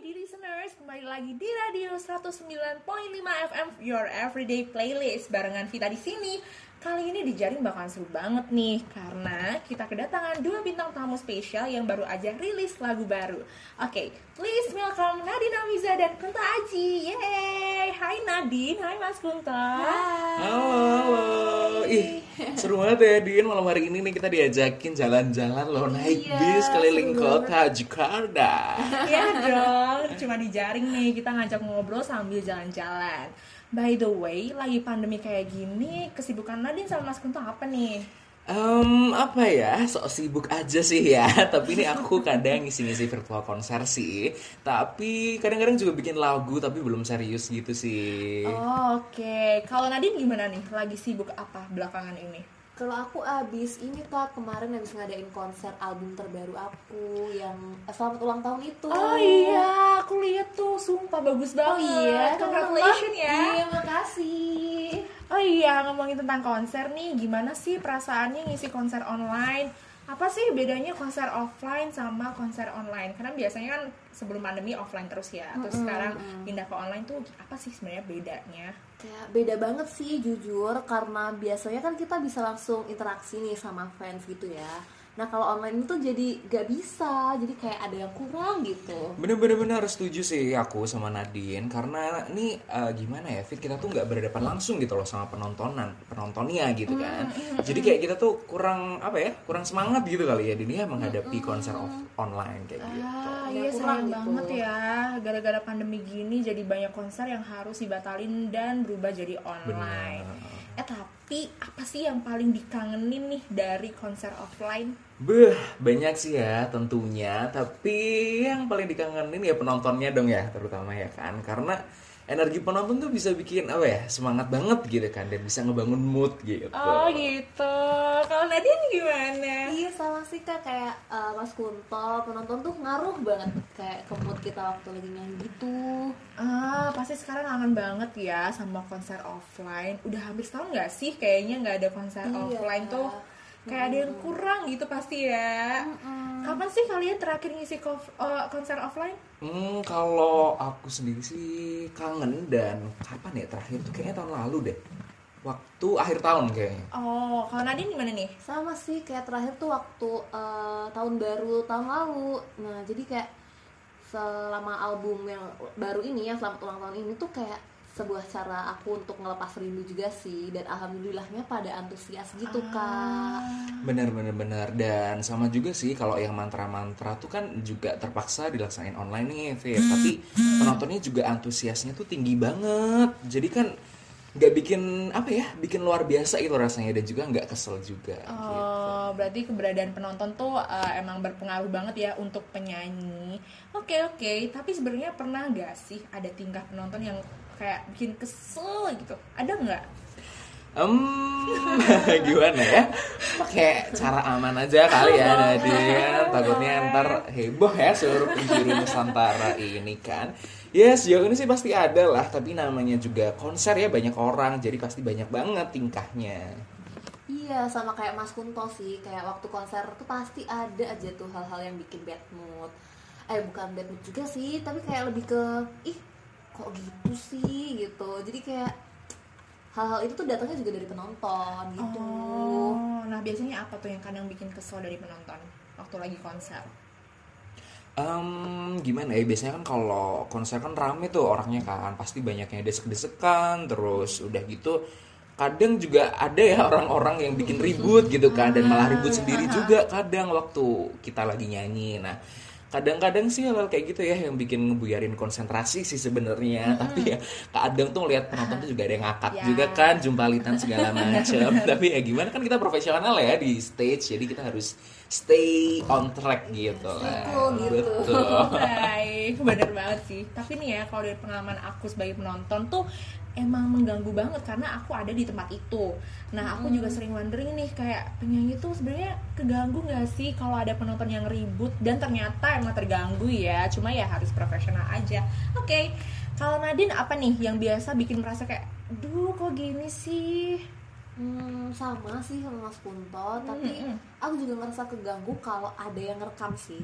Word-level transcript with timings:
Lady 0.00 0.16
Listeners, 0.16 0.72
kembali 0.80 1.04
lagi 1.04 1.36
di 1.36 1.44
Radio 1.44 1.92
109.5 2.00 2.88
FM 3.52 3.68
Your 3.84 4.08
Everyday 4.08 4.64
Playlist 4.64 5.28
barengan 5.28 5.68
Vita 5.68 5.92
di 5.92 6.00
sini. 6.00 6.40
Kali 6.80 7.12
ini 7.12 7.20
di 7.28 7.36
Jaring 7.36 7.60
bakalan 7.60 7.92
seru 7.92 8.08
banget 8.08 8.48
nih 8.48 8.80
karena 8.88 9.60
kita 9.68 9.84
kedatangan 9.84 10.40
dua 10.40 10.64
bintang 10.64 10.88
tamu 10.96 11.12
spesial 11.12 11.68
yang 11.68 11.84
baru 11.84 12.08
aja 12.08 12.32
rilis 12.40 12.80
lagu 12.80 13.04
baru. 13.04 13.36
Oke, 13.84 14.08
please 14.32 14.72
welcome 14.72 15.20
Nadine 15.20 15.60
Amiza 15.60 15.92
dan 16.00 16.16
Kunta 16.16 16.40
Aji. 16.40 17.12
Yeay! 17.12 17.92
Hai 17.92 18.24
Nadine, 18.24 18.80
hai 18.80 18.96
Mas 18.96 19.20
Kunta. 19.20 19.60
Halo, 20.40 20.64
halo. 20.72 21.84
Ih, 21.84 22.24
seru 22.56 22.80
banget 22.80 23.04
ya 23.04 23.20
Din 23.28 23.44
malam 23.44 23.68
hari 23.68 23.92
ini 23.92 24.00
nih 24.00 24.16
kita 24.16 24.32
diajakin 24.32 24.96
jalan-jalan 24.96 25.66
loh 25.68 25.84
naik 25.92 26.32
Iya, 26.32 26.40
bis 26.40 26.64
keliling 26.72 27.12
seru 27.12 27.20
kota 27.20 27.60
Jakarta. 27.68 28.52
Iya 29.04 29.24
dong, 29.36 30.16
cuma 30.16 30.40
di 30.40 30.48
Jaring 30.48 30.88
nih 30.96 31.12
kita 31.12 31.28
ngajak 31.28 31.60
ngobrol 31.60 32.00
sambil 32.00 32.40
jalan-jalan. 32.40 33.28
By 33.70 33.94
the 34.02 34.10
way, 34.22 34.50
lagi 34.60 34.78
pandemi 34.82 35.18
kayak 35.22 35.46
gini, 35.54 36.10
kesibukan 36.16 36.58
Nadine 36.58 36.90
sama 36.90 37.02
Mas 37.14 37.22
Kunto 37.22 37.38
apa 37.38 37.64
nih? 37.70 38.02
Em, 38.50 39.14
apa 39.14 39.42
ya, 39.46 39.86
sok 39.92 40.06
sibuk 40.10 40.46
aja 40.50 40.80
sih 40.82 41.02
ya 41.14 41.28
Tapi 41.54 41.68
ini 41.78 41.84
aku 41.86 42.18
kadang 42.28 42.66
ngisi-ngisi 42.66 43.06
virtual 43.06 43.42
konser 43.46 43.80
sih 43.86 44.32
Tapi 44.66 45.38
kadang-kadang 45.38 45.76
juga 45.78 45.92
bikin 45.94 46.16
lagu 46.18 46.58
tapi 46.58 46.82
belum 46.82 47.06
serius 47.06 47.46
gitu 47.52 47.70
sih 47.76 48.48
Oh, 48.48 48.98
Oke, 48.98 49.62
kalau 49.70 49.86
Nadine 49.92 50.16
gimana 50.18 50.44
nih? 50.50 50.62
Lagi 50.72 50.96
sibuk 50.98 51.30
apa 51.36 51.68
belakangan 51.70 52.16
ini? 52.18 52.40
Kalau 52.80 52.96
aku 52.96 53.20
abis 53.20 53.76
ini 53.84 54.00
kak 54.08 54.32
kemarin 54.32 54.72
habis 54.72 54.96
ngadain 54.96 55.28
konser 55.36 55.68
album 55.76 56.16
terbaru 56.16 56.56
aku 56.56 57.28
yang 57.28 57.76
eh, 57.84 57.92
selamat 57.92 58.24
ulang 58.24 58.40
tahun 58.40 58.72
itu. 58.72 58.88
Oh 58.88 59.20
iya, 59.20 60.00
aku 60.00 60.16
lihat 60.24 60.48
tuh, 60.56 60.80
sumpah 60.80 61.20
bagus 61.20 61.52
Oh 61.52 61.76
banget. 61.76 62.08
iya, 62.08 62.40
congratulations 62.40 63.16
ya. 63.20 63.36
Iya, 63.36 63.64
makasih. 63.68 65.04
Oh 65.28 65.36
iya, 65.36 65.84
ngomongin 65.84 66.24
tentang 66.24 66.40
konser 66.40 66.88
nih, 66.96 67.20
gimana 67.20 67.52
sih 67.52 67.76
perasaannya 67.76 68.48
ngisi 68.48 68.72
konser 68.72 69.04
online? 69.04 69.68
Apa 70.08 70.32
sih 70.32 70.48
bedanya 70.56 70.96
konser 70.96 71.28
offline 71.28 71.92
sama 71.92 72.32
konser 72.32 72.72
online? 72.72 73.12
Karena 73.12 73.36
biasanya 73.36 73.76
kan 73.76 73.82
sebelum 74.08 74.40
pandemi 74.40 74.72
offline 74.72 75.04
terus 75.12 75.36
ya, 75.36 75.52
terus 75.60 75.84
sekarang 75.84 76.16
pindah 76.48 76.64
ke 76.64 76.72
online 76.72 77.04
tuh 77.04 77.20
apa 77.36 77.60
sih 77.60 77.76
sebenarnya 77.76 78.08
bedanya? 78.08 78.72
Kayak 79.00 79.26
beda 79.32 79.54
banget 79.56 79.88
sih 79.88 80.20
jujur 80.20 80.76
karena 80.84 81.32
biasanya 81.32 81.80
kan 81.80 81.96
kita 81.96 82.20
bisa 82.20 82.44
langsung 82.44 82.84
interaksi 82.84 83.40
nih 83.40 83.56
sama 83.56 83.88
fans 83.96 84.28
gitu 84.28 84.52
ya. 84.52 84.99
Nah 85.20 85.28
kalau 85.28 85.52
online 85.52 85.84
itu 85.84 86.00
jadi 86.00 86.28
gak 86.48 86.64
bisa, 86.72 87.36
jadi 87.36 87.52
kayak 87.60 87.80
ada 87.92 87.96
yang 88.08 88.12
kurang 88.16 88.64
gitu. 88.64 89.12
Bener-bener 89.20 89.60
bener 89.60 89.84
setuju 89.84 90.24
sih 90.24 90.56
aku 90.56 90.88
sama 90.88 91.12
Nadine 91.12 91.68
Karena 91.68 92.24
ini 92.32 92.56
eh, 92.56 92.90
gimana 92.96 93.28
ya 93.28 93.44
Fit 93.44 93.60
kita 93.60 93.76
tuh 93.76 93.92
nggak 93.92 94.08
berhadapan 94.08 94.56
langsung 94.56 94.80
gitu 94.80 94.96
loh 94.96 95.04
sama 95.04 95.28
penontonan 95.28 95.92
penontonnya 96.08 96.72
gitu 96.72 96.96
kan. 96.96 97.28
Jadi 97.60 97.84
kayak 97.84 98.00
kita 98.00 98.14
tuh 98.16 98.48
kurang 98.48 98.96
apa 99.04 99.20
ya 99.20 99.30
kurang 99.44 99.68
semangat 99.68 100.08
gitu 100.08 100.24
kali 100.24 100.48
ya 100.48 100.56
Dini 100.56 100.80
ya 100.80 100.88
menghadapi 100.88 101.36
konser 101.44 101.76
off- 101.76 102.08
online 102.16 102.64
kayak 102.64 102.80
gitu. 102.80 103.04
Ah 103.04 103.44
Ada 103.44 103.52
iya 103.52 103.70
kurang 103.76 103.76
sayang 103.76 104.08
gitu. 104.08 104.16
banget 104.16 104.46
ya, 104.56 104.78
gara-gara 105.20 105.60
pandemi 105.60 105.98
gini 106.00 106.40
jadi 106.40 106.64
banyak 106.64 106.92
konser 106.96 107.28
yang 107.28 107.44
harus 107.44 107.76
dibatalin 107.76 108.48
dan 108.48 108.88
berubah 108.88 109.12
jadi 109.12 109.36
online. 109.44 110.24
Eh 110.80 110.84
tapi 110.88 111.19
apa 111.62 111.86
sih 111.86 112.10
yang 112.10 112.26
paling 112.26 112.50
dikangenin 112.50 113.30
nih 113.30 113.42
dari 113.46 113.90
konser 113.94 114.34
offline? 114.42 114.98
Beh, 115.22 115.54
banyak 115.78 116.14
sih 116.18 116.34
ya 116.34 116.66
tentunya, 116.66 117.46
tapi 117.54 117.94
yang 118.42 118.66
paling 118.66 118.90
dikangenin 118.90 119.46
ya 119.46 119.54
penontonnya 119.54 120.10
dong 120.10 120.26
ya, 120.26 120.50
terutama 120.50 120.90
ya 120.96 121.06
kan, 121.14 121.38
karena 121.44 121.78
energi 122.30 122.62
penonton 122.62 122.96
tuh 122.96 123.10
bisa 123.10 123.34
bikin 123.34 123.66
apa 123.66 123.82
ya 123.82 124.00
semangat 124.06 124.46
banget 124.46 124.78
gitu 124.86 125.08
kan, 125.10 125.26
dan 125.26 125.42
bisa 125.42 125.60
ngebangun 125.60 125.98
mood 125.98 126.38
gitu. 126.40 126.70
Oh 126.70 127.10
gitu. 127.10 127.74
Kalau 128.24 128.46
Nadine 128.46 128.84
gimana? 128.88 129.54
Iya 129.68 129.90
sama 129.90 130.22
sih 130.22 130.38
kak 130.40 130.62
kayak 130.62 130.94
eh, 131.10 131.32
Mas 131.34 131.50
Kunto 131.52 131.82
penonton 132.22 132.62
tuh 132.62 132.74
ngaruh 132.78 133.18
banget 133.18 133.50
kayak 133.74 134.06
ke 134.06 134.14
mood 134.22 134.38
kita 134.38 134.62
waktu 134.62 134.88
lagi 134.94 135.08
nyanyi 135.10 135.34
gitu. 135.42 136.14
Ah, 136.38 136.94
pasti 136.94 137.18
sekarang 137.18 137.44
kangen 137.44 137.74
banget 137.74 138.10
ya 138.16 138.48
sama 138.48 138.80
konser 138.86 139.18
offline. 139.20 139.98
Udah 140.06 140.22
hampir 140.22 140.46
setahun 140.46 140.70
nggak 140.70 140.88
sih 140.88 141.18
kayaknya 141.18 141.60
nggak 141.60 141.76
ada 141.82 141.88
konser 141.90 142.24
Iya. 142.24 142.38
offline 142.38 142.86
tuh? 142.86 143.10
Kayak 143.68 143.84
ada 143.92 143.96
yang 144.08 144.14
kurang 144.24 144.60
gitu 144.66 144.84
pasti 144.88 145.28
ya. 145.28 145.84
Kapan 146.40 146.68
sih 146.72 146.84
kalian 146.88 147.20
terakhir 147.20 147.52
ngisi 147.52 147.76
kof- 147.76 148.12
eh, 148.16 148.44
konser 148.48 148.80
offline? 148.80 149.16
Hmm, 149.44 149.84
kalau 149.84 150.56
aku 150.56 150.88
sendiri 150.88 151.20
sih 151.20 151.88
kangen 151.92 152.48
dan 152.48 152.80
kapan 153.04 153.44
ya 153.44 153.46
terakhir 153.48 153.78
tuh 153.84 153.92
kayaknya 153.92 154.16
tahun 154.16 154.32
lalu 154.32 154.72
deh, 154.72 154.78
waktu 155.44 155.88
akhir 156.00 156.18
tahun 156.24 156.48
kayaknya. 156.52 156.84
Oh, 156.96 157.44
kalau 157.48 157.64
Nadine 157.64 157.92
gimana 157.92 158.12
nih? 158.16 158.28
Sama 158.40 158.72
sih 158.72 159.04
kayak 159.04 159.28
terakhir 159.28 159.52
tuh 159.60 159.68
waktu 159.68 160.10
eh, 160.32 160.86
tahun 160.96 161.14
baru 161.20 161.64
tahun 161.68 161.86
lalu. 161.88 162.40
Nah 162.64 162.80
jadi 162.88 163.02
kayak 163.04 163.28
selama 164.10 164.74
album 164.80 165.22
yang 165.28 165.44
baru 165.78 166.02
ini 166.02 166.32
yang 166.32 166.36
selamat 166.40 166.60
ulang 166.66 166.80
tahun 166.82 166.96
ini 166.98 167.12
tuh 167.14 167.30
kayak 167.30 167.60
sebuah 167.90 168.22
cara 168.30 168.70
aku 168.76 169.02
untuk 169.02 169.18
ngelepas 169.18 169.50
rindu 169.58 169.82
juga 169.86 170.08
sih. 170.10 170.50
Dan 170.54 170.66
alhamdulillahnya 170.66 171.46
pada 171.46 171.80
antusias 171.80 172.30
gitu 172.38 172.62
kak. 172.70 173.40
Bener 173.82 174.12
bener 174.12 174.34
bener 174.36 174.68
dan 174.76 175.24
sama 175.24 175.48
juga 175.48 175.72
sih 175.72 175.96
kalau 175.96 176.20
yang 176.20 176.36
mantra-mantra 176.36 177.16
tuh 177.16 177.32
kan 177.32 177.64
juga 177.64 177.96
terpaksa 177.96 178.52
dilaksanain 178.52 178.94
online 178.94 179.26
nih 179.28 179.44
Fit 179.56 179.80
tapi 179.80 180.20
penontonnya 180.36 181.00
juga 181.00 181.26
antusiasnya 181.32 181.96
tuh 181.96 182.06
tinggi 182.06 182.36
banget. 182.36 183.10
Jadi 183.26 183.48
kan 183.48 183.68
nggak 184.30 184.52
bikin 184.62 185.10
apa 185.10 185.26
ya 185.26 185.46
bikin 185.58 185.82
luar 185.82 186.06
biasa 186.06 186.38
itu 186.38 186.54
rasanya 186.54 186.94
dan 186.94 187.02
juga 187.02 187.26
nggak 187.26 187.50
kesel 187.50 187.82
juga 187.82 188.14
gitu. 188.14 188.52
Oh, 188.54 189.10
berarti 189.18 189.42
keberadaan 189.42 189.90
penonton 189.90 190.30
tuh 190.38 190.54
eh, 190.54 191.02
emang 191.02 191.18
berpengaruh 191.18 191.66
banget 191.66 191.94
ya 191.98 192.10
untuk 192.14 192.46
penyanyi. 192.54 193.42
Oke 193.74 193.98
oke, 194.06 194.54
tapi 194.54 194.70
sebenarnya 194.70 195.18
pernah 195.18 195.50
nggak 195.50 195.74
sih 195.74 195.98
ada 196.14 196.30
tingkah 196.30 196.62
penonton 196.70 197.02
yang 197.02 197.18
kayak 197.60 197.84
bikin 197.92 198.16
kesel 198.16 198.88
gitu? 198.96 199.12
Ada 199.36 199.52
nggak? 199.52 199.84
Em, 200.70 200.94
gimana 202.26 202.62
ya? 202.62 202.84
Pakai 203.36 203.90
cara 203.92 204.22
aman 204.32 204.54
aja 204.54 204.88
kali 204.88 205.20
ya 205.20 205.36
Nadia. 205.36 206.30
Takutnya 206.32 206.72
ntar 206.88 207.08
heboh 207.28 207.74
ya 207.76 207.92
seluruh 207.92 208.32
penjuru 208.32 208.80
Nusantara 208.80 209.60
ini 209.60 210.00
kan. 210.00 210.32
Ya 210.72 210.94
sejauh 210.94 211.26
ini 211.26 211.34
sih 211.34 211.50
pasti 211.50 211.74
ada 211.74 212.06
lah, 212.06 212.22
tapi 212.30 212.54
namanya 212.54 212.94
juga 212.96 213.34
konser 213.34 213.74
ya 213.74 213.90
banyak 213.90 214.14
orang, 214.14 214.62
jadi 214.62 214.78
pasti 214.78 215.02
banyak 215.02 215.26
banget 215.26 215.66
tingkahnya. 215.74 216.54
Iya 217.26 217.66
sama 217.66 217.90
kayak 217.98 218.14
Mas 218.14 218.30
Kunto 218.30 218.70
sih 218.70 219.02
kayak 219.02 219.26
waktu 219.26 219.50
konser 219.50 219.82
tuh 219.98 220.06
pasti 220.06 220.46
ada 220.46 220.86
aja 220.86 221.10
tuh 221.18 221.26
hal-hal 221.34 221.60
yang 221.66 221.76
bikin 221.82 222.06
bad 222.06 222.22
mood. 222.30 222.70
Eh 223.26 223.42
bukan 223.42 223.74
bad 223.74 223.90
mood 223.90 224.02
juga 224.06 224.22
sih 224.22 224.62
tapi 224.62 224.78
kayak 224.86 225.10
lebih 225.10 225.26
ke 225.26 225.42
ih 225.90 225.98
kok 226.54 226.68
gitu 226.74 227.10
sih 227.14 227.78
gitu. 227.78 228.10
Jadi 228.26 228.38
kayak 228.44 228.72
hal-hal 229.74 230.00
itu 230.02 230.12
tuh 230.18 230.26
datangnya 230.26 230.56
juga 230.58 230.70
dari 230.74 230.86
penonton 230.86 231.62
gitu. 231.78 232.02
Oh, 232.02 233.06
nah 233.06 233.22
biasanya 233.22 233.62
apa 233.62 233.78
tuh 233.78 233.90
yang 233.94 234.02
kadang 234.02 234.26
bikin 234.26 234.50
kesel 234.50 234.82
dari 234.82 234.98
penonton 234.98 235.38
waktu 235.78 235.96
lagi 235.96 236.16
konser? 236.18 236.62
Em, 237.98 238.78
gimana 238.80 239.12
ya 239.18 239.26
biasanya 239.26 239.60
kan 239.60 239.64
kalau 239.66 240.24
konser 240.30 240.62
kan 240.62 240.78
rame 240.78 241.10
tuh 241.10 241.26
orangnya 241.26 241.60
kan 241.66 241.98
pasti 241.98 242.22
banyaknya 242.22 242.62
desek-desekan 242.62 243.66
terus 243.66 244.22
udah 244.22 244.42
gitu 244.46 244.86
kadang 245.34 245.80
juga 245.80 246.14
ada 246.14 246.38
ya 246.38 246.68
orang-orang 246.68 247.24
yang 247.24 247.34
bikin 247.34 247.56
ribut 247.58 248.12
gitu 248.12 248.30
kan 248.30 248.52
dan 248.52 248.68
malah 248.68 248.92
ribut 248.92 249.10
sendiri 249.10 249.48
juga 249.48 249.88
kadang 249.88 250.30
waktu 250.30 250.94
kita 251.00 251.24
lagi 251.24 251.48
nyanyi 251.48 251.96
nah 251.96 252.20
kadang-kadang 252.70 253.26
sih 253.26 253.44
hal 253.44 253.66
kayak 253.66 253.90
gitu 253.90 254.02
ya 254.02 254.16
yang 254.16 254.34
bikin 254.34 254.70
ngebuyarin 254.70 255.12
konsentrasi 255.12 255.82
sih 255.82 255.98
sebenarnya. 255.98 256.78
Tapi 256.78 257.00
ya 257.04 257.16
kadang 257.50 257.90
tuh 257.90 258.06
lihat 258.06 258.30
penonton 258.30 258.62
tuh 258.62 258.68
juga 258.68 258.82
ada 258.86 258.92
yang 258.92 259.04
ngakak 259.04 259.32
Ya. 259.32 259.44
juga 259.44 259.64
kan 259.70 259.94
jumpalitan 259.96 260.54
segala 260.54 260.90
macam 260.96 261.50
tapi 261.60 261.86
ya 261.90 262.00
gimana 262.00 262.28
kan 262.28 262.38
kita 262.38 262.56
profesional 262.56 263.14
ya 263.16 263.34
di 263.34 263.56
stage 263.56 264.10
jadi 264.10 264.24
kita 264.26 264.42
harus 264.42 264.74
stay 265.10 265.82
on 265.90 266.14
track 266.14 266.54
gitu 266.54 266.86
lah 266.86 267.26
Betul, 267.26 267.50
gitu. 267.66 267.92
betul 268.06 268.46
Baik, 268.54 269.34
bener 269.42 269.70
banget 269.74 270.00
sih. 270.06 270.22
Tapi 270.30 270.54
nih 270.62 270.68
ya, 270.78 270.82
kalau 270.86 271.02
dari 271.02 271.18
pengalaman 271.18 271.58
aku 271.58 271.90
sebagai 271.90 272.14
penonton 272.14 272.70
tuh 272.70 272.86
emang 273.38 273.70
mengganggu 273.70 274.10
banget 274.10 274.42
karena 274.42 274.78
aku 274.78 274.90
ada 274.94 275.10
di 275.10 275.22
tempat 275.26 275.50
itu. 275.50 275.94
Nah, 276.34 276.58
aku 276.58 276.70
juga 276.70 276.90
sering 276.90 277.14
wondering 277.14 277.54
nih 277.58 277.70
kayak 277.74 278.18
penyanyi 278.22 278.54
tuh 278.58 278.74
sebenarnya 278.74 279.18
keganggu 279.34 279.82
nggak 279.82 280.06
sih 280.10 280.34
kalau 280.34 280.58
ada 280.58 280.74
penonton 280.78 281.10
yang 281.10 281.26
ribut 281.26 281.74
dan 281.82 281.98
ternyata 281.98 282.58
emang 282.58 282.74
terganggu 282.74 283.26
ya. 283.26 283.66
Cuma 283.70 283.90
ya 283.90 284.06
harus 284.06 284.30
profesional 284.30 284.86
aja. 284.94 285.26
Oke. 285.58 285.90
Kalau 286.38 286.56
Nadine 286.62 286.94
apa 286.94 287.18
nih 287.18 287.36
yang 287.36 287.60
biasa 287.60 287.92
bikin 287.98 288.22
merasa 288.24 288.48
kayak, 288.48 288.64
duh 289.02 289.34
kok 289.36 289.52
gini 289.52 289.90
sih? 289.92 290.79
Hmm, 291.16 291.68
sama 291.74 292.22
sih 292.22 292.38
sama 292.42 292.58
Mas 292.70 292.78
Kunto, 292.84 293.28
tapi 293.48 293.68
Mm, 293.82 293.92
mm. 293.92 293.96
aku 294.22 294.34
juga 294.40 294.54
ngerasa 294.62 294.82
keganggu 294.90 295.34
kalau 295.42 295.70
ada 295.76 296.00
yang 296.00 296.18
ngerekam 296.20 296.52
sih. 296.56 296.80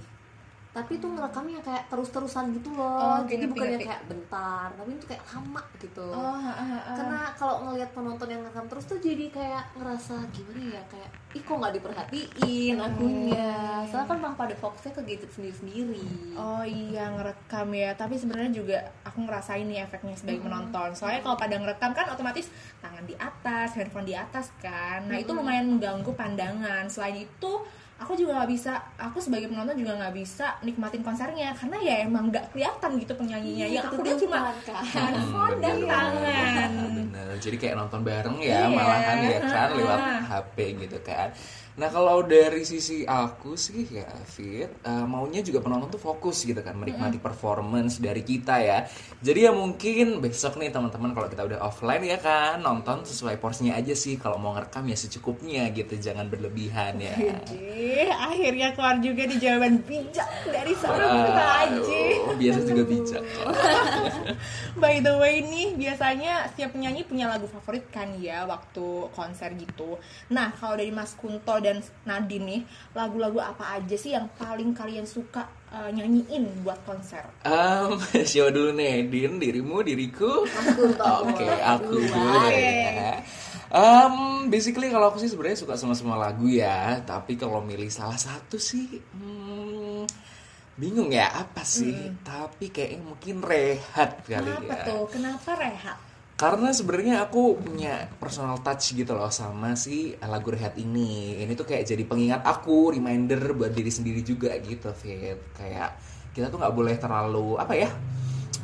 Tapi 0.76 1.00
tuh 1.00 1.08
ngerekamnya 1.08 1.64
kayak 1.64 1.88
terus-terusan 1.88 2.52
gitu 2.52 2.69
loh. 2.76 3.17
Oh, 3.17 3.20
jadi 3.25 3.49
bukannya 3.49 3.81
kayak 3.81 4.05
bentar 4.12 4.69
tapi 4.76 4.93
itu 4.93 5.08
kayak 5.08 5.25
lama 5.32 5.62
gitu. 5.81 6.08
Oh, 6.12 6.37
ha, 6.37 6.52
ha, 6.52 6.64
ha. 6.69 6.93
karena 6.93 7.20
kalau 7.32 7.64
ngelihat 7.64 7.96
penonton 7.96 8.28
yang 8.28 8.44
ngerekam 8.44 8.69
terus 8.69 8.84
tuh 8.84 9.00
jadi 9.00 9.32
kayak 9.32 9.64
ngerasa 9.81 10.28
gimana 10.37 10.76
ya 10.76 10.82
kayak 10.93 11.08
ih 11.32 11.40
kok 11.40 11.56
nggak 11.56 11.75
diperhatiin 11.81 12.76
akunya? 12.76 13.52
Soalnya 13.88 14.08
kan 14.08 14.17
memang 14.20 14.37
pada 14.37 14.52
fokusnya 14.52 14.93
ke 14.93 15.02
gadget 15.08 15.31
sendiri-sendiri. 15.32 16.37
Oh 16.37 16.64
iya 16.64 17.08
ngerekam 17.08 17.69
ya, 17.73 17.96
tapi 17.96 18.20
sebenarnya 18.20 18.52
juga 18.52 18.78
aku 19.00 19.25
ngerasain 19.25 19.64
nih 19.64 19.81
efeknya 19.81 20.12
sebagai 20.12 20.44
penonton. 20.44 20.93
Soalnya 20.93 21.25
kalau 21.25 21.40
pada 21.40 21.56
ngerekam 21.56 21.96
kan 21.96 22.12
otomatis 22.12 22.52
tangan 22.84 23.05
di 23.08 23.17
atas, 23.17 23.73
handphone 23.81 24.05
di 24.05 24.12
atas 24.12 24.52
kan. 24.61 25.08
Nah 25.08 25.17
itu 25.17 25.32
lumayan 25.32 25.73
mengganggu 25.73 26.12
pandangan. 26.12 26.84
Selain 26.93 27.17
itu 27.17 27.52
aku 27.97 28.13
juga 28.13 28.37
nggak 28.37 28.51
bisa, 28.51 28.73
aku 28.95 29.17
sebagai 29.17 29.49
penonton 29.49 29.73
juga 29.75 29.97
nggak 29.97 30.13
bisa 30.13 30.61
nikmatin 30.61 31.01
konsernya 31.01 31.57
karena 31.57 31.77
ya 31.81 31.95
emang 32.05 32.29
nggak 32.29 32.53
kelihatan 32.53 32.91
gitu 33.01 33.13
penyanyinya. 33.17 33.65
Iya, 33.65 33.81
Yang 33.81 33.87
aku 33.89 34.01
lihat 34.03 34.19
cuma 34.21 34.39
handphone 34.85 35.57
dan 35.65 35.77
Iya. 35.77 35.89
tangan. 35.89 36.71
Bener, 36.93 37.29
jadi 37.41 37.57
kayak 37.57 37.75
nonton 37.77 38.01
bareng 38.03 38.37
ya 38.39 38.59
Iya. 38.63 38.65
malahan 38.69 39.17
ya 39.23 39.39
kan 39.41 39.69
lewat. 39.73 40.01
HP 40.29 40.57
gitu 40.79 40.99
kan. 41.01 41.29
Nah 41.76 41.93
kalau 41.93 42.25
dari 42.25 42.64
sisi 42.64 43.05
aku 43.05 43.52
sih 43.52 43.84
ya 43.93 44.08
Fit, 44.25 44.81
eh, 44.81 45.05
maunya 45.05 45.44
juga 45.44 45.61
penonton 45.61 45.93
tuh 45.93 46.00
fokus 46.00 46.49
gitu 46.49 46.56
kan 46.64 46.73
menikmati 46.73 47.20
performance 47.20 48.00
dari 48.00 48.25
kita 48.25 48.56
ya. 48.64 48.88
Jadi 49.20 49.44
ya 49.44 49.52
mungkin 49.52 50.25
besok 50.25 50.56
nih 50.56 50.73
teman-teman 50.73 51.12
kalau 51.12 51.28
kita 51.28 51.44
udah 51.44 51.61
offline 51.61 52.00
ya 52.08 52.17
kan 52.17 52.64
nonton 52.64 53.05
sesuai 53.05 53.37
porsinya 53.37 53.76
aja 53.76 53.93
sih. 53.93 54.17
Kalau 54.17 54.40
mau 54.40 54.56
ngerekam 54.56 54.88
ya 54.88 54.96
secukupnya 54.96 55.69
gitu, 55.76 56.00
jangan 56.00 56.32
berlebihan 56.32 56.96
ya. 56.96 57.12
Jadi 57.44 58.08
akhirnya 58.08 58.73
keluar 58.73 58.96
juga 59.05 59.23
di 59.28 59.37
jawaban 59.37 59.84
bijak 59.84 60.28
dari 60.49 60.73
seorang 60.73 61.28
Taji. 61.37 62.05
Waduh, 62.25 62.37
biasa 62.40 62.58
juga 62.64 62.82
bijak. 62.88 63.23
kok. 63.23 63.46
By 64.82 65.00
the 65.05 65.14
way 65.20 65.44
nih, 65.44 65.76
biasanya 65.76 66.49
setiap 66.52 66.73
penyanyi 66.73 67.05
punya 67.05 67.28
lagu 67.28 67.44
favorit 67.49 67.84
kan 67.93 68.17
ya 68.17 68.49
waktu 68.49 69.12
konser 69.12 69.52
gitu. 69.56 70.00
Nah, 70.32 70.52
kalau 70.56 70.81
dari 70.81 70.93
Mas 70.93 71.12
Kunto 71.17 71.66
dan 71.67 71.83
Nadine 72.07 72.47
nih, 72.47 72.61
lagu-lagu 72.95 73.43
apa 73.43 73.83
aja 73.83 73.97
sih 73.99 74.15
yang 74.15 74.31
paling 74.39 74.71
kalian 74.71 75.03
suka 75.03 75.51
uh, 75.75 75.91
nyanyiin 75.91 76.63
buat 76.63 76.79
konser? 76.87 77.27
Um, 77.43 77.99
siapa 78.31 78.55
dulu 78.55 78.71
nih, 78.79 79.11
Din, 79.11 79.43
dirimu, 79.43 79.83
diriku? 79.83 80.47
Aku 80.47 80.95
Oke, 81.27 81.51
aku 81.59 81.99
dulu 82.07 82.39
Oke. 82.47 82.55
ya. 82.55 83.19
Um, 83.67 84.47
basically 84.47 84.95
kalau 84.95 85.11
aku 85.11 85.19
sih 85.19 85.27
sebenarnya 85.27 85.59
suka 85.59 85.75
sama 85.75 85.99
semua 85.99 86.15
lagu 86.15 86.47
ya, 86.47 87.03
tapi 87.03 87.35
kalau 87.35 87.59
milih 87.59 87.91
salah 87.91 88.17
satu 88.17 88.62
sih, 88.62 89.03
hmm, 89.19 90.07
bingung 90.79 91.11
ya 91.11 91.35
apa 91.35 91.67
sih. 91.67 92.15
Tapi 92.23 92.71
kayaknya 92.71 93.03
mungkin 93.03 93.43
rehat 93.43 94.23
kali 94.23 94.55
Kenapa 94.55 94.75
ya. 94.79 94.87
tuh? 94.87 95.03
Kenapa 95.11 95.51
rehat? 95.59 95.99
Karena 96.37 96.69
sebenarnya 96.69 97.25
aku 97.25 97.56
punya 97.56 98.12
personal 98.21 98.61
touch 98.61 98.93
gitu 98.93 99.17
loh 99.17 99.33
sama 99.33 99.73
si 99.73 100.12
lagu 100.21 100.53
rehat 100.53 100.77
ini. 100.77 101.41
Ini 101.41 101.56
tuh 101.56 101.65
kayak 101.65 101.88
jadi 101.88 102.05
pengingat 102.05 102.44
aku, 102.44 102.93
reminder 102.93 103.56
buat 103.56 103.73
diri 103.73 103.88
sendiri 103.88 104.21
juga 104.21 104.53
gitu, 104.61 104.93
Fit. 104.93 105.41
Kayak 105.56 105.97
kita 106.37 106.53
tuh 106.53 106.61
nggak 106.61 106.77
boleh 106.77 106.93
terlalu 107.00 107.56
apa 107.56 107.73
ya? 107.73 107.88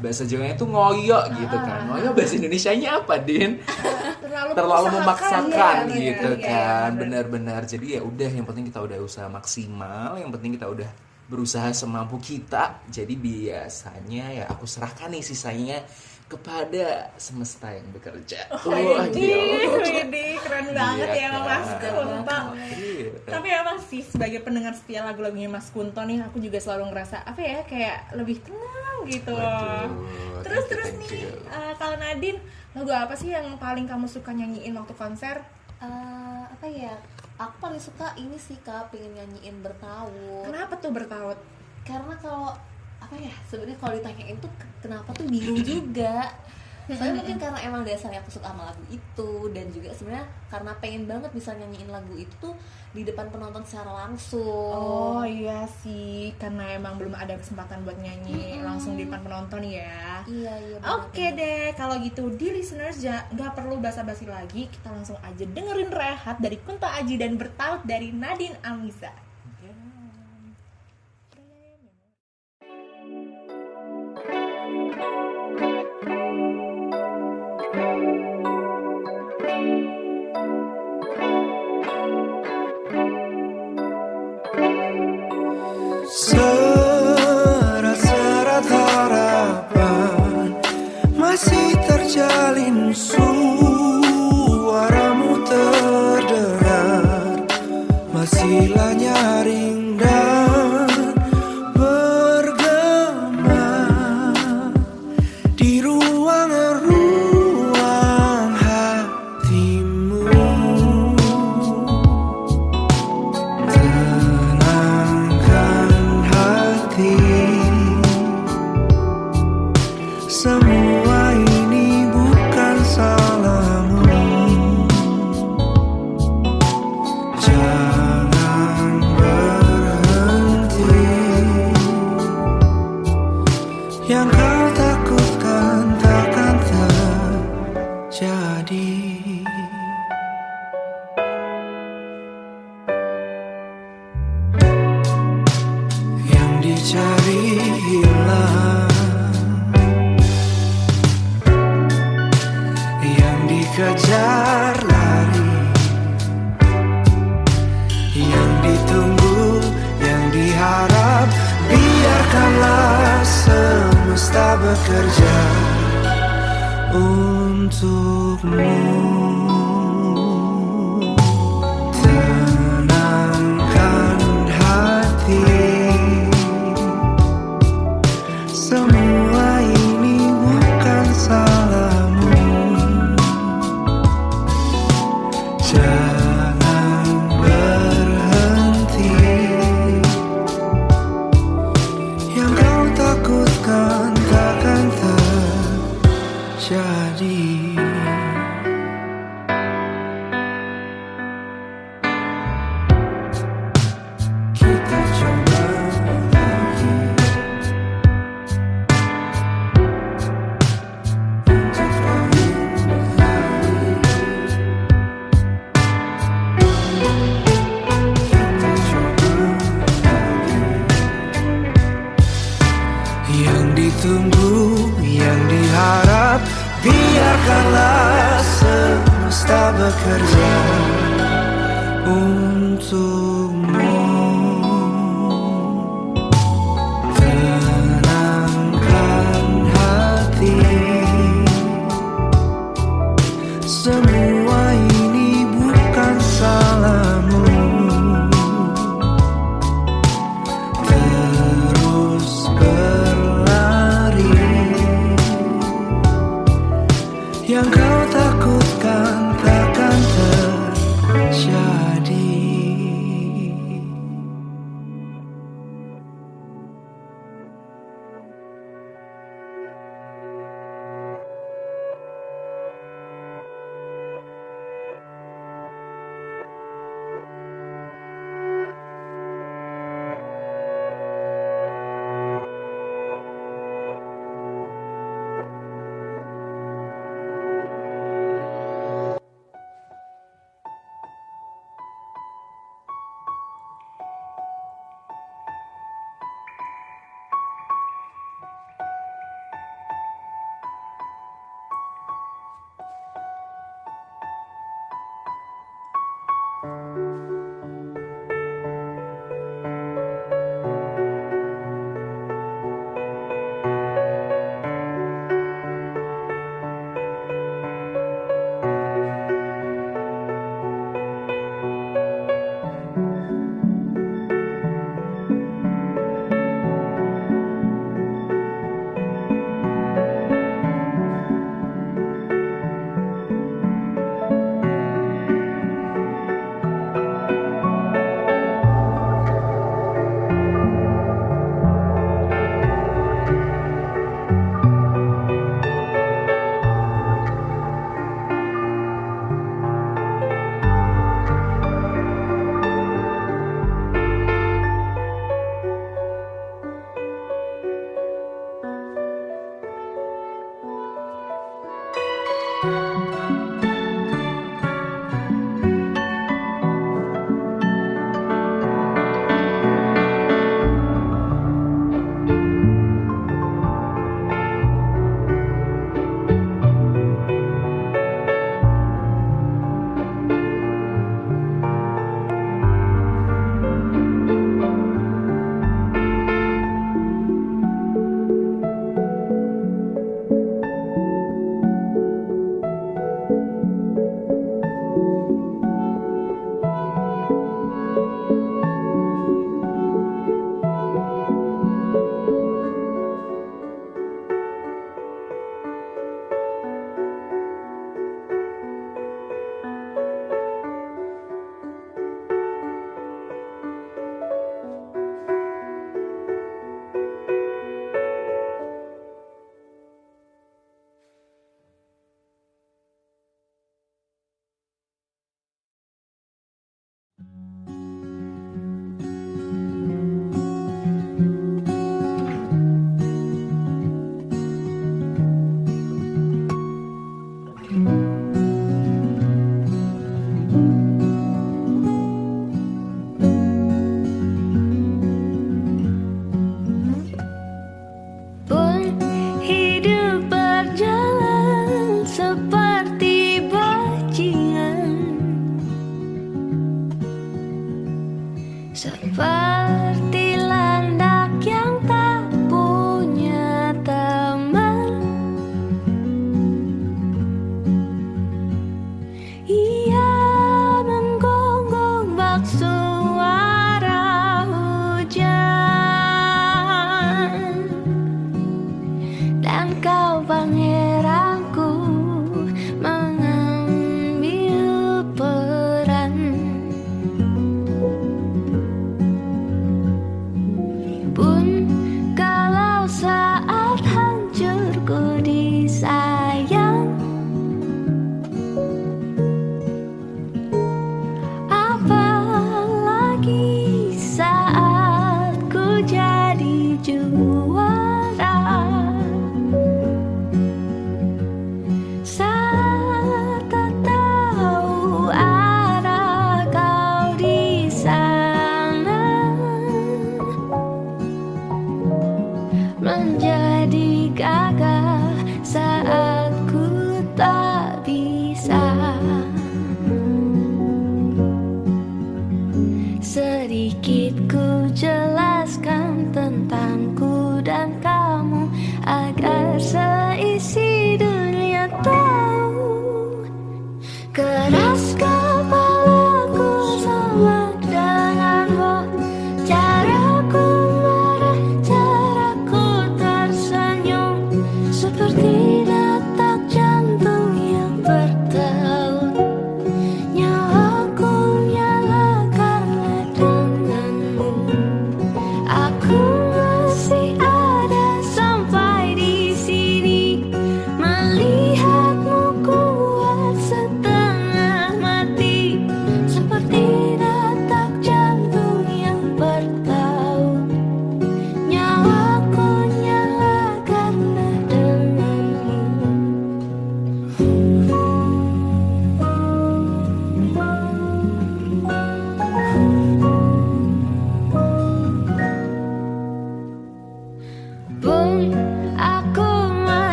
Bahasa 0.00 0.24
Jawanya 0.24 0.56
tuh 0.56 0.64
ngoyo 0.64 1.20
gitu 1.28 1.56
kan. 1.60 1.92
Ngoyo 1.92 2.16
bahasa 2.16 2.40
Indonesianya 2.40 3.04
apa, 3.04 3.20
Din? 3.20 3.60
Terlalu, 4.28 4.52
terlalu 4.60 4.86
memaksakan 5.00 5.76
ya, 5.88 5.96
gitu 5.96 6.30
iya, 6.36 6.46
kan 6.52 6.90
bener. 7.00 7.24
benar-benar 7.24 7.60
jadi 7.64 7.96
ya 7.96 8.00
udah 8.04 8.28
yang 8.28 8.44
penting 8.44 8.68
kita 8.68 8.84
udah 8.84 9.00
usaha 9.00 9.24
maksimal 9.24 10.20
yang 10.20 10.28
penting 10.28 10.52
kita 10.52 10.68
udah 10.68 10.90
berusaha 11.32 11.72
semampu 11.72 12.20
kita 12.20 12.84
jadi 12.92 13.14
biasanya 13.16 14.24
ya 14.32 14.44
aku 14.52 14.68
serahkan 14.68 15.12
nih 15.12 15.24
sisanya 15.24 15.80
kepada 16.28 17.08
semesta 17.16 17.72
yang 17.72 17.88
bekerja 17.88 18.44
Wah, 18.52 19.08
Widih, 19.08 19.32
gila. 19.32 19.80
widih, 20.04 20.36
keren 20.44 20.68
banget 20.76 21.08
Iya 21.08 21.24
ya 21.24 21.28
kan? 21.32 21.42
Mas 21.48 21.70
Kunto. 21.80 22.38
Iya. 22.60 23.10
Tapi 23.24 23.48
emang 23.48 23.78
sih 23.80 24.02
sebagai 24.04 24.44
pendengar 24.44 24.76
setia 24.76 25.00
lagu-lagunya 25.02 25.48
Mas 25.48 25.72
Kunto 25.72 26.04
nih 26.04 26.20
aku 26.20 26.36
juga 26.38 26.60
selalu 26.60 26.92
ngerasa 26.92 27.24
apa 27.24 27.40
ya 27.40 27.64
kayak 27.64 28.12
lebih 28.12 28.44
tenang 28.44 28.98
gitu. 29.08 29.32
Waduh, 29.32 30.44
terus 30.44 30.64
terus 30.68 30.90
nih 31.00 31.32
eh, 31.32 31.72
kalau 31.80 31.96
Nadine 31.96 32.38
lagu 32.76 32.92
apa 32.92 33.16
sih 33.16 33.32
yang 33.32 33.56
paling 33.56 33.88
kamu 33.88 34.04
suka 34.04 34.28
nyanyiin 34.30 34.76
waktu 34.76 34.92
konser? 34.92 35.40
Eh, 35.80 36.42
apa 36.44 36.66
ya 36.68 36.92
aku 37.38 37.54
paling 37.56 37.80
suka 37.80 38.12
ini 38.18 38.36
sih 38.36 38.58
kak 38.60 38.90
pengen 38.90 39.14
nyanyiin 39.14 39.62
bertaut 39.62 40.44
Kenapa 40.44 40.76
tuh 40.76 40.92
bertaut? 40.92 41.38
karena 41.86 42.12
kalau 42.20 42.52
apa 42.98 43.14
ya 43.16 43.32
sebenarnya 43.44 43.78
kalau 43.78 43.94
ditanyain 43.94 44.36
tuh 44.36 44.50
ke- 44.52 44.72
kenapa 44.80 45.08
tuh 45.12 45.26
bingung 45.26 45.60
juga 45.62 46.28
soalnya 46.88 47.20
mungkin 47.20 47.36
karena 47.36 47.60
emang 47.62 47.82
dasarnya 47.84 48.16
aku 48.18 48.32
suka 48.32 48.48
sama 48.48 48.64
lagu 48.64 48.80
itu 48.88 49.30
dan 49.52 49.68
juga 49.68 49.92
sebenarnya 49.92 50.24
karena 50.48 50.72
pengen 50.74 51.04
banget 51.04 51.30
bisa 51.30 51.52
nyanyiin 51.52 51.84
lagu 51.86 52.16
itu 52.16 52.32
tuh 52.38 52.56
di 52.88 53.04
depan 53.04 53.28
penonton 53.28 53.60
secara 53.60 53.92
langsung 53.92 54.72
Oh 54.72 55.20
iya 55.20 55.68
sih, 55.68 56.32
karena 56.34 56.64
emang 56.72 56.96
belum 56.96 57.12
ada 57.12 57.36
kesempatan 57.36 57.84
buat 57.84 58.00
nyanyi 58.00 58.56
Mm-mm. 58.56 58.64
langsung 58.64 58.96
di 58.96 59.04
depan 59.04 59.20
penonton 59.20 59.60
ya. 59.60 60.24
iya 60.24 60.56
iya 60.56 60.80
Oke 60.88 61.28
bener. 61.28 61.36
deh, 61.36 61.76
kalau 61.76 62.00
gitu 62.00 62.32
di 62.32 62.48
listeners 62.50 62.96
ja- 62.98 63.28
nggak 63.28 63.52
perlu 63.52 63.76
basa-basi 63.76 64.24
lagi, 64.24 64.66
kita 64.66 64.88
langsung 64.88 65.20
aja 65.20 65.44
dengerin 65.44 65.92
rehat 65.92 66.40
dari 66.40 66.56
Kunto 66.56 66.88
Aji 66.88 67.20
dan 67.20 67.36
bertaut 67.36 67.84
dari 67.84 68.08
Nadine 68.08 68.56
Amiza. 68.62 69.12
Serat-serat 69.12 70.27
bekerja 229.88 230.52
Untukmu 232.04 233.57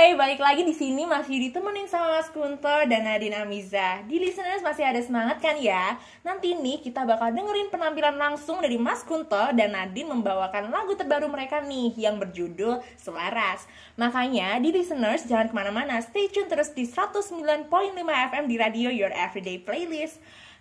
Oke, 0.00 0.16
balik 0.16 0.40
lagi 0.40 0.64
di 0.64 0.72
sini 0.72 1.04
masih 1.04 1.36
ditemenin 1.36 1.84
sama 1.84 2.16
Mas 2.16 2.32
Kunto 2.32 2.72
dan 2.88 3.04
Nadine 3.04 3.36
Amiza. 3.36 4.00
Di 4.08 4.16
listeners 4.16 4.64
masih 4.64 4.80
ada 4.80 4.96
semangat 4.96 5.44
kan 5.44 5.60
ya? 5.60 6.00
Nanti 6.24 6.56
nih 6.56 6.80
kita 6.80 7.04
bakal 7.04 7.36
dengerin 7.36 7.68
penampilan 7.68 8.16
langsung 8.16 8.64
dari 8.64 8.80
Mas 8.80 9.04
Kunto 9.04 9.52
dan 9.52 9.76
Nadine 9.76 10.08
membawakan 10.08 10.72
lagu 10.72 10.96
terbaru 10.96 11.28
mereka 11.28 11.60
nih 11.60 11.92
yang 12.00 12.16
berjudul 12.16 12.80
Selaras. 12.96 13.68
Makanya 14.00 14.56
di 14.64 14.72
listeners 14.72 15.28
jangan 15.28 15.52
ke 15.52 15.54
mana-mana, 15.60 16.00
stay 16.00 16.32
tune 16.32 16.48
terus 16.48 16.72
di 16.72 16.88
109.5 16.88 17.68
FM 18.00 18.44
di 18.48 18.56
radio 18.56 18.88
Your 18.88 19.12
Everyday 19.12 19.60
Playlist. 19.60 20.16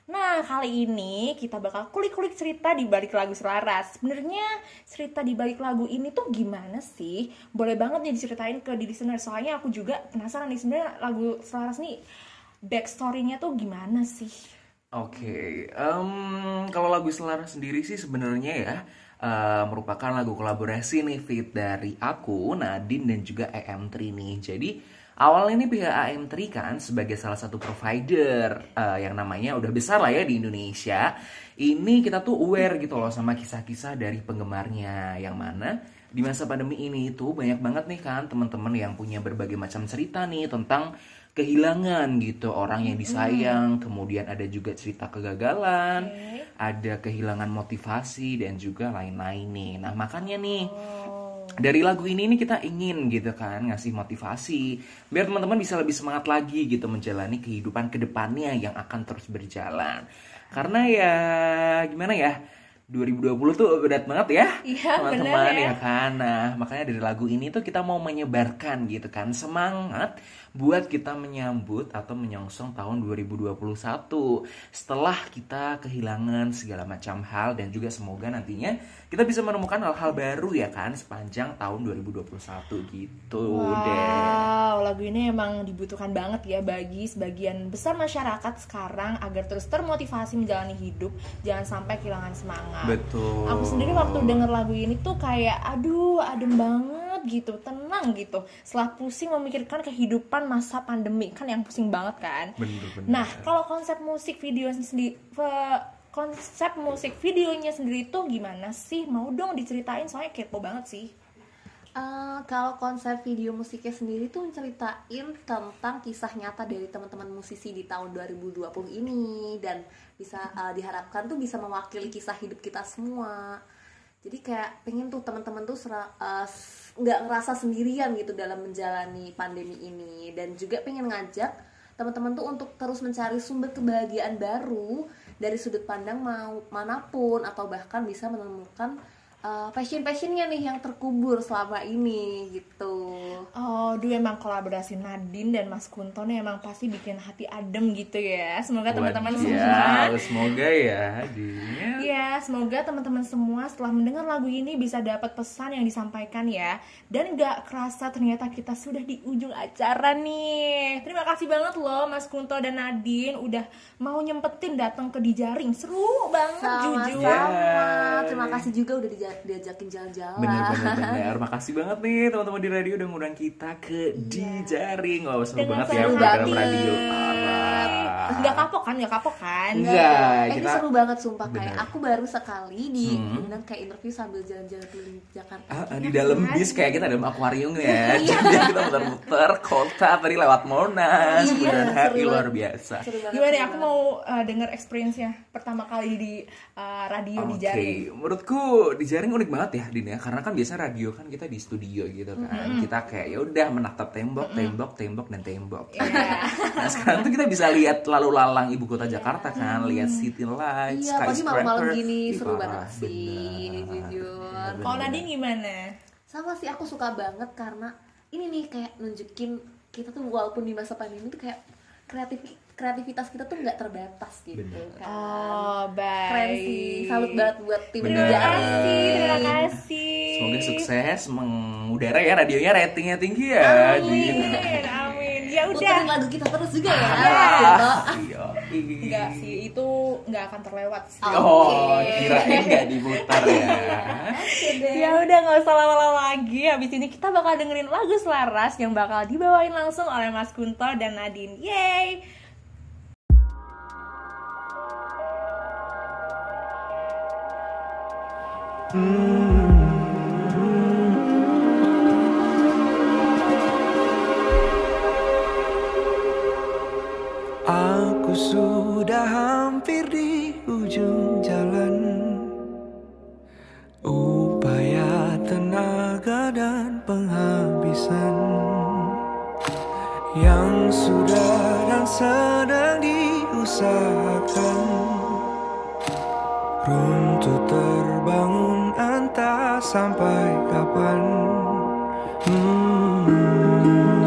Nah, 0.09 0.41
kali 0.41 0.89
ini 0.89 1.37
kita 1.37 1.61
bakal 1.61 1.93
kulik-kulik 1.93 2.33
cerita 2.33 2.73
di 2.73 2.89
balik 2.89 3.13
lagu 3.13 3.37
Selaras. 3.37 3.93
Sebenarnya 3.93 4.41
cerita 4.81 5.21
di 5.21 5.37
balik 5.37 5.61
lagu 5.61 5.85
ini 5.85 6.09
tuh 6.09 6.33
gimana 6.33 6.81
sih? 6.81 7.29
Boleh 7.53 7.77
banget 7.77 8.01
nih 8.01 8.13
diceritain 8.17 8.57
ke 8.57 8.73
di 8.73 8.89
listener. 8.89 9.21
Soalnya 9.21 9.61
aku 9.61 9.69
juga 9.69 10.01
penasaran 10.09 10.49
nih 10.49 10.57
sebenarnya 10.57 10.89
lagu 10.97 11.37
Selaras 11.45 11.77
nih 11.77 12.01
backstory-nya 12.65 13.37
tuh 13.37 13.53
gimana 13.53 14.01
sih? 14.01 14.33
Oke, 14.89 15.69
em, 15.69 16.09
kalau 16.73 16.89
lagu 16.89 17.13
Selaras 17.13 17.53
sendiri 17.53 17.85
sih 17.85 17.93
sebenarnya 18.01 18.53
ya 18.57 18.77
eh, 19.21 19.63
merupakan 19.69 20.09
lagu 20.09 20.33
kolaborasi 20.33 21.05
nih 21.05 21.21
fit 21.21 21.53
dari 21.53 21.93
aku, 22.01 22.57
Nadine 22.57 23.05
dan 23.13 23.21
juga 23.21 23.45
EM3 23.53 24.09
nih. 24.09 24.33
Jadi 24.41 24.69
awalnya 25.19 25.67
nih 25.67 25.69
pihak 25.69 25.93
AM3 25.93 26.33
kan 26.47 26.73
sebagai 26.79 27.19
salah 27.19 27.35
satu 27.35 27.59
provider 27.59 28.71
eh, 28.71 28.97
yang 29.03 29.13
namanya 29.13 29.59
udah 29.59 29.69
besar 29.69 29.99
lah 29.99 30.09
ya 30.09 30.23
di 30.23 30.39
Indonesia. 30.39 31.19
Ini 31.59 31.99
kita 31.99 32.23
tuh 32.23 32.39
aware 32.39 32.79
gitu 32.79 32.95
loh 32.95 33.11
sama 33.11 33.35
kisah-kisah 33.35 33.99
dari 33.99 34.23
penggemarnya. 34.23 35.19
Yang 35.19 35.35
mana 35.35 35.69
di 36.09 36.23
masa 36.23 36.47
pandemi 36.47 36.79
ini 36.79 37.11
itu 37.11 37.35
banyak 37.35 37.59
banget 37.59 37.85
nih 37.85 38.01
kan 38.01 38.25
teman-teman 38.25 38.73
yang 38.73 38.97
punya 38.97 39.21
berbagai 39.21 39.59
macam 39.59 39.85
cerita 39.85 40.23
nih 40.25 40.47
tentang 40.47 40.95
kehilangan 41.37 42.19
gitu. 42.23 42.49
Orang 42.49 42.87
yang 42.87 42.97
disayang, 42.97 43.77
kemudian 43.77 44.25
ada 44.25 44.43
juga 44.49 44.73
cerita 44.73 45.11
kegagalan, 45.11 46.09
ada 46.57 46.99
kehilangan 46.99 47.47
motivasi 47.47 48.41
dan 48.41 48.59
juga 48.59 48.89
lain-lain 48.91 49.47
nih. 49.51 49.73
Nah, 49.79 49.93
makanya 49.93 50.35
nih 50.35 50.67
dari 51.59 51.83
lagu 51.83 52.07
ini 52.07 52.25
ini 52.25 52.35
kita 52.39 52.63
ingin 52.63 53.11
gitu 53.11 53.35
kan 53.35 53.67
ngasih 53.69 53.91
motivasi 53.91 54.79
biar 55.11 55.27
teman-teman 55.27 55.59
bisa 55.59 55.75
lebih 55.75 55.93
semangat 55.93 56.25
lagi 56.25 56.65
gitu 56.65 56.87
menjalani 56.87 57.37
kehidupan 57.37 57.91
ke 57.91 57.99
depannya 57.99 58.55
yang 58.55 58.73
akan 58.73 59.03
terus 59.05 59.27
berjalan 59.27 60.07
karena 60.49 60.79
ya 60.89 61.13
gimana 61.85 62.15
ya 62.17 62.33
2020 62.89 63.37
tuh 63.53 63.69
berat 63.85 64.09
banget 64.09 64.27
ya 64.41 64.47
Iya, 64.65 64.97
teman-teman 64.97 65.45
bener 65.45 65.53
ya. 65.53 65.67
ya 65.69 65.73
kan 65.77 66.11
nah 66.17 66.45
makanya 66.57 66.83
dari 66.89 66.97
lagu 66.97 67.29
ini 67.29 67.53
tuh 67.53 67.61
kita 67.61 67.85
mau 67.85 68.01
menyebarkan 68.01 68.89
gitu 68.89 69.13
kan 69.13 69.29
semangat 69.29 70.17
buat 70.53 70.89
kita 70.89 71.13
menyambut 71.13 71.93
atau 71.93 72.17
menyongsong 72.17 72.73
tahun 72.73 73.05
2021 73.05 73.53
setelah 74.73 75.17
kita 75.29 75.77
kehilangan 75.85 76.49
segala 76.53 76.83
macam 76.89 77.21
hal 77.21 77.53
dan 77.53 77.69
juga 77.69 77.93
semoga 77.93 78.33
nantinya 78.33 78.81
kita 79.09 79.25
bisa 79.25 79.41
menemukan 79.41 79.81
hal-hal 79.81 80.13
baru 80.13 80.53
ya 80.53 80.69
kan 80.69 80.93
sepanjang 80.93 81.57
tahun 81.57 81.81
2021 82.05 82.29
gitu 82.93 83.43
deh. 83.73 83.97
Wow, 83.97 84.85
lagu 84.85 85.01
ini 85.01 85.33
emang 85.33 85.65
dibutuhkan 85.65 86.13
banget 86.13 86.45
ya 86.45 86.59
bagi 86.61 87.09
sebagian 87.09 87.73
besar 87.73 87.97
masyarakat 87.97 88.53
sekarang 88.69 89.17
agar 89.21 89.49
terus 89.49 89.65
termotivasi 89.65 90.37
menjalani 90.37 90.77
hidup, 90.77 91.09
jangan 91.41 91.65
sampai 91.65 91.97
kehilangan 91.97 92.33
semangat. 92.37 92.85
Betul. 92.85 93.49
Aku 93.49 93.63
sendiri 93.65 93.97
waktu 93.97 94.21
denger 94.25 94.49
lagu 94.49 94.73
ini 94.77 94.93
tuh 95.01 95.17
kayak 95.17 95.57
aduh 95.65 96.21
adem 96.21 96.53
banget 96.53 96.98
gitu, 97.25 97.57
tenang 97.59 98.13
gitu. 98.13 98.45
Setelah 98.63 98.95
pusing 98.95 99.33
memikirkan 99.33 99.81
kehidupan 99.83 100.45
masa 100.45 100.83
pandemi 100.83 101.33
kan 101.33 101.49
yang 101.49 101.65
pusing 101.65 101.89
banget 101.89 102.21
kan. 102.21 102.45
Bener-bener. 102.55 103.07
Nah, 103.07 103.27
kalau 103.41 103.65
konsep 103.65 103.99
musik 103.99 104.37
video 104.39 104.71
sendiri 104.71 105.19
konsep 106.09 106.73
musik 106.75 107.21
videonya 107.21 107.69
sendiri 107.69 108.09
tuh 108.09 108.25
gimana 108.25 108.73
sih? 108.73 109.05
Mau 109.05 109.29
dong 109.31 109.53
diceritain 109.53 110.09
soalnya 110.09 110.33
kepo 110.33 110.57
banget 110.57 110.85
sih. 110.89 111.07
Eh, 111.89 112.39
kalau 112.45 112.77
konsep 112.77 113.25
video 113.25 113.49
musiknya 113.49 113.89
sendiri 113.89 114.29
tuh 114.29 114.45
menceritain 114.45 115.27
tentang 115.41 115.95
kisah 116.05 116.29
nyata 116.37 116.63
dari 116.69 116.85
teman-teman 116.85 117.27
musisi 117.33 117.73
di 117.73 117.89
tahun 117.89 118.13
2020 118.13 118.69
ini 118.93 119.57
dan 119.57 119.81
bisa 120.13 120.37
eh, 120.53 120.73
diharapkan 120.77 121.25
tuh 121.25 121.35
bisa 121.41 121.57
mewakili 121.57 122.13
kisah 122.13 122.37
hidup 122.37 122.61
kita 122.61 122.85
semua. 122.85 123.57
Jadi 124.19 124.37
kayak 124.43 124.83
pengen 124.83 125.07
tuh 125.07 125.23
teman-teman 125.23 125.63
tuh 125.63 125.79
eh, 125.87 126.47
nggak 126.99 127.19
ngerasa 127.25 127.55
sendirian 127.55 128.11
gitu 128.19 128.35
dalam 128.35 128.59
menjalani 128.59 129.31
pandemi 129.33 129.79
ini. 129.79 130.35
Dan 130.35 130.59
juga 130.59 130.83
pengen 130.83 131.07
ngajak 131.07 131.51
teman-teman 131.99 132.31
tuh 132.31 132.47
untuk 132.47 132.69
terus 132.79 133.03
mencari 133.03 133.43
sumber 133.43 133.75
kebahagiaan 133.75 134.39
baru 134.39 135.03
dari 135.35 135.59
sudut 135.59 135.83
pandang 135.83 136.23
mau 136.23 136.63
mana 136.71 137.03
pun 137.11 137.43
atau 137.43 137.67
bahkan 137.67 138.07
bisa 138.07 138.31
menemukan 138.31 138.95
uh, 139.41 139.69
passion-passionnya 139.69 140.45
nih 140.45 140.61
yang 140.63 140.77
terkubur 140.77 141.39
selama 141.39 141.81
ini 141.81 142.21
gitu. 142.51 142.95
Oh, 143.51 143.91
duh 143.95 144.09
emang 144.09 144.35
kolaborasi 144.35 144.95
Nadine 144.95 145.51
dan 145.51 145.65
Mas 145.67 145.85
Kunto 145.85 146.21
nih 146.21 146.39
emang 146.39 146.59
pasti 146.59 146.85
bikin 146.85 147.15
hati 147.15 147.45
adem 147.45 147.91
gitu 147.93 148.17
ya. 148.17 148.59
Semoga 148.59 148.91
teman-teman 148.91 149.33
semua 149.33 149.57
semoga 150.19 150.67
ya 150.67 151.03
Din. 151.29 151.57
Ya, 151.99 152.39
semoga 152.39 152.81
teman-teman 152.81 153.21
semua 153.21 153.63
setelah 153.65 153.91
mendengar 153.91 154.23
lagu 154.23 154.47
ini 154.47 154.73
bisa 154.73 154.97
dapat 154.99 155.31
pesan 155.31 155.71
yang 155.71 155.83
disampaikan 155.83 156.47
ya 156.47 156.79
Dan 157.05 157.35
gak 157.35 157.67
kerasa 157.67 158.09
ternyata 158.09 158.47
kita 158.47 158.71
sudah 158.71 158.99
di 158.99 159.21
ujung 159.21 159.51
acara 159.51 160.15
nih 160.15 161.03
Terima 161.03 161.21
kasih 161.21 161.45
banget 161.45 161.75
loh 161.75 162.07
Mas 162.07 162.25
Kunto 162.25 162.55
dan 162.55 162.75
Nadine 162.75 163.37
Udah 163.37 163.61
mau 163.97 164.17
nyempetin 164.17 164.73
datang 164.73 165.11
ke 165.11 165.19
Dijaring 165.19 165.69
Seru 165.71 166.31
banget 166.31 166.65
jujur 166.81 167.19
Sama-sama. 167.21 168.25
Terima 168.25 168.47
kasih 168.49 168.71
juga 168.73 168.93
udah 168.95 169.09
dija- 169.09 169.28
diajakin 169.41 169.87
jalan-jalan. 169.87 170.39
Bener 170.39 170.61
bener 170.71 170.95
bener. 171.03 171.35
Makasih 171.39 171.73
banget 171.73 171.97
nih 171.99 172.19
teman-teman 172.29 172.59
di 172.59 172.69
radio 172.69 172.93
udah 172.95 173.07
ngundang 173.07 173.35
kita 173.35 173.69
ke 173.77 173.99
di 174.15 174.45
jaring. 174.63 175.21
Wah 175.23 175.43
seru 175.43 175.57
Dengan 175.59 175.83
banget 175.83 175.87
ya 175.89 176.03
program 176.07 176.47
radio. 176.49 176.93
Parah. 177.09 177.97
Gak 178.29 178.55
kapok 178.55 178.81
kan, 178.81 178.93
gak 178.95 179.09
kapok 179.11 179.35
kan 179.35 179.73
Enggak, 179.75 179.97
Eh, 179.99 180.45
ini 180.45 180.55
kita 180.55 180.69
seru 180.71 180.89
banget 180.89 181.17
sumpah 181.19 181.47
Bener. 181.49 181.59
kayak 181.59 181.75
aku 181.81 181.97
baru 181.99 182.25
sekali 182.25 182.81
Hmm. 182.89 183.33
diundang 183.35 183.63
kayak 183.63 183.81
interview 183.83 184.11
sambil 184.11 184.41
jalan-jalan 184.41 184.85
keliling 184.87 185.19
Jakarta. 185.29 185.65
Ah, 185.67 185.83
ah, 185.83 185.99
di 185.99 186.09
dalam 186.09 186.39
bis 186.47 186.69
kayak 186.71 186.91
kita 186.93 187.05
dalam 187.05 187.25
akuarium 187.25 187.73
ya. 187.73 188.15
Jadi 188.21 188.29
kita 188.69 188.81
muter-muter 188.85 189.51
kota 189.59 190.09
tadi 190.15 190.35
lewat 190.35 190.61
Monas, 190.63 191.45
Iya, 191.49 191.73
HI 191.89 192.07
seru 192.15 192.29
luar 192.29 192.47
biasa. 192.47 192.95
Gimana 193.29 193.55
ya, 193.55 193.63
aku 193.65 193.75
mau 193.77 193.97
uh, 194.21 194.43
denger 194.43 194.69
experience-nya 194.69 195.29
pertama 195.49 195.83
kali 195.83 196.11
di 196.15 196.33
uh, 196.75 197.05
radio 197.09 197.41
Oke, 197.41 197.51
Dijaring 197.51 197.97
menurutku 198.13 198.61
di 198.93 199.03
jaring 199.03 199.18
unik 199.27 199.49
banget 199.51 199.71
ya 199.75 199.85
Din 199.91 200.07
ya, 200.07 200.15
karena 200.15 200.39
kan 200.39 200.55
biasa 200.55 200.79
radio 200.79 201.11
kan 201.11 201.27
kita 201.27 201.51
di 201.51 201.59
studio 201.59 202.07
gitu 202.07 202.31
kan, 202.39 202.79
kita 202.79 203.03
kayak 203.03 203.27
ya 203.35 203.37
udah 203.43 203.67
menatap 203.67 204.15
tembok, 204.15 204.55
tembok, 204.55 204.95
tembok 204.95 205.27
dan 205.27 205.41
tembok. 205.43 205.91
nah 206.79 206.87
sekarang 206.87 207.27
tuh 207.27 207.31
kita 207.35 207.43
bisa 207.51 207.67
lihat 207.67 208.07
lalu 208.07 208.31
lalang 208.31 208.71
ibu 208.71 208.87
kota 208.87 209.03
Jakarta 209.03 209.51
kan, 209.51 209.83
lihat 209.83 210.07
city 210.07 210.47
lights, 210.47 211.11
Iya, 211.11 211.19
malam-malam 211.19 211.35
skyscraper. 211.35 211.87
gini 211.99 212.19
Ih, 212.31 212.37
seru 212.39 212.53
parah, 212.55 212.61
banget 212.87 212.89
sih, 212.95 213.27
bener. 213.83 213.91
jujur. 214.07 214.71
Kalau 214.79 214.95
Nadine 214.95 215.27
gimana? 215.27 215.75
Sama 216.23 216.53
sih 216.55 216.69
aku 216.71 216.85
suka 216.85 217.11
banget 217.11 217.49
karena 217.57 217.89
ini 218.29 218.45
nih 218.47 218.63
kayak 218.69 218.91
nunjukin 219.01 219.57
kita 219.89 220.13
tuh 220.13 220.21
walaupun 220.29 220.61
di 220.61 220.77
masa 220.77 220.93
pandemi 220.93 221.27
tuh 221.27 221.41
kayak 221.41 221.59
kreatif 222.09 222.41
kreativitas 222.73 223.27
kita 223.29 223.43
tuh 223.45 223.59
nggak 223.59 223.77
terbatas 223.77 224.41
gitu 224.47 224.63
kan. 224.97 225.05
Oh, 225.05 225.83
baik 225.93 226.31
Keren 226.31 226.49
sih, 226.57 227.05
salut 227.05 227.31
banget 227.35 227.57
buat 227.61 227.81
tim 227.91 228.01
Bener. 228.07 228.23
Terima 228.25 228.39
kasih, 228.39 229.03
terima 229.03 229.37
kasih. 229.43 230.17
Semoga 230.39 230.59
sukses 230.63 231.19
mengudara 231.27 232.19
ya 232.23 232.33
radionya 232.39 232.71
ratingnya 232.73 233.17
tinggi 233.19 233.51
ya. 233.51 233.99
Amin, 233.99 234.35
amin. 234.87 235.41
Ya 235.51 235.67
Puterin 235.67 236.07
udah. 236.07 236.07
lagu 236.07 236.27
kita 236.31 236.45
terus 236.47 236.71
juga 236.71 236.89
ya. 236.89 237.03
Ah, 237.03 237.99
iya. 238.23 238.43
Enggak 238.69 239.29
sih, 239.41 239.73
itu 239.73 239.87
enggak 240.29 240.53
akan 240.53 240.61
terlewat 240.61 241.03
sih. 241.09 241.25
Oh, 241.25 241.97
kirain 242.05 242.61
nggak 242.69 242.85
diputar 242.87 243.41
ya. 243.49 243.77
Ya 245.01 245.09
udah 245.19 245.37
nggak 245.41 245.57
usah 245.65 245.75
lama-lama 245.75 246.21
lagi. 246.33 246.69
Habis 246.69 246.91
ini 246.93 247.09
kita 247.09 247.33
bakal 247.33 247.57
dengerin 247.57 247.89
lagu 247.89 248.15
selaras 248.21 248.77
yang 248.77 248.93
bakal 248.93 249.25
dibawain 249.25 249.73
langsung 249.73 250.05
oleh 250.05 250.29
Mas 250.29 250.53
Kunto 250.53 250.85
dan 250.97 251.17
Nadine. 251.17 251.57
Yeay! 251.57 252.39
Aku 258.89 259.78
sudah 268.99 269.23
hampir 269.31 270.03
di 270.11 270.51
ujung 270.67 271.39
jalan. 271.39 272.03
Upaya, 274.03 275.39
tenaga 275.47 276.51
dan 276.51 276.99
penghabisan. 277.07 278.35
Yang 280.35 280.91
sudah 280.91 281.63
dan 281.87 282.03
sedang 282.03 282.99
diusahakan. 282.99 284.79
Runtuh 286.83 287.59
terbangun 287.71 288.99
entah 288.99 289.79
sampai 289.79 290.59
kapan. 290.75 291.23
Aku 292.43 294.18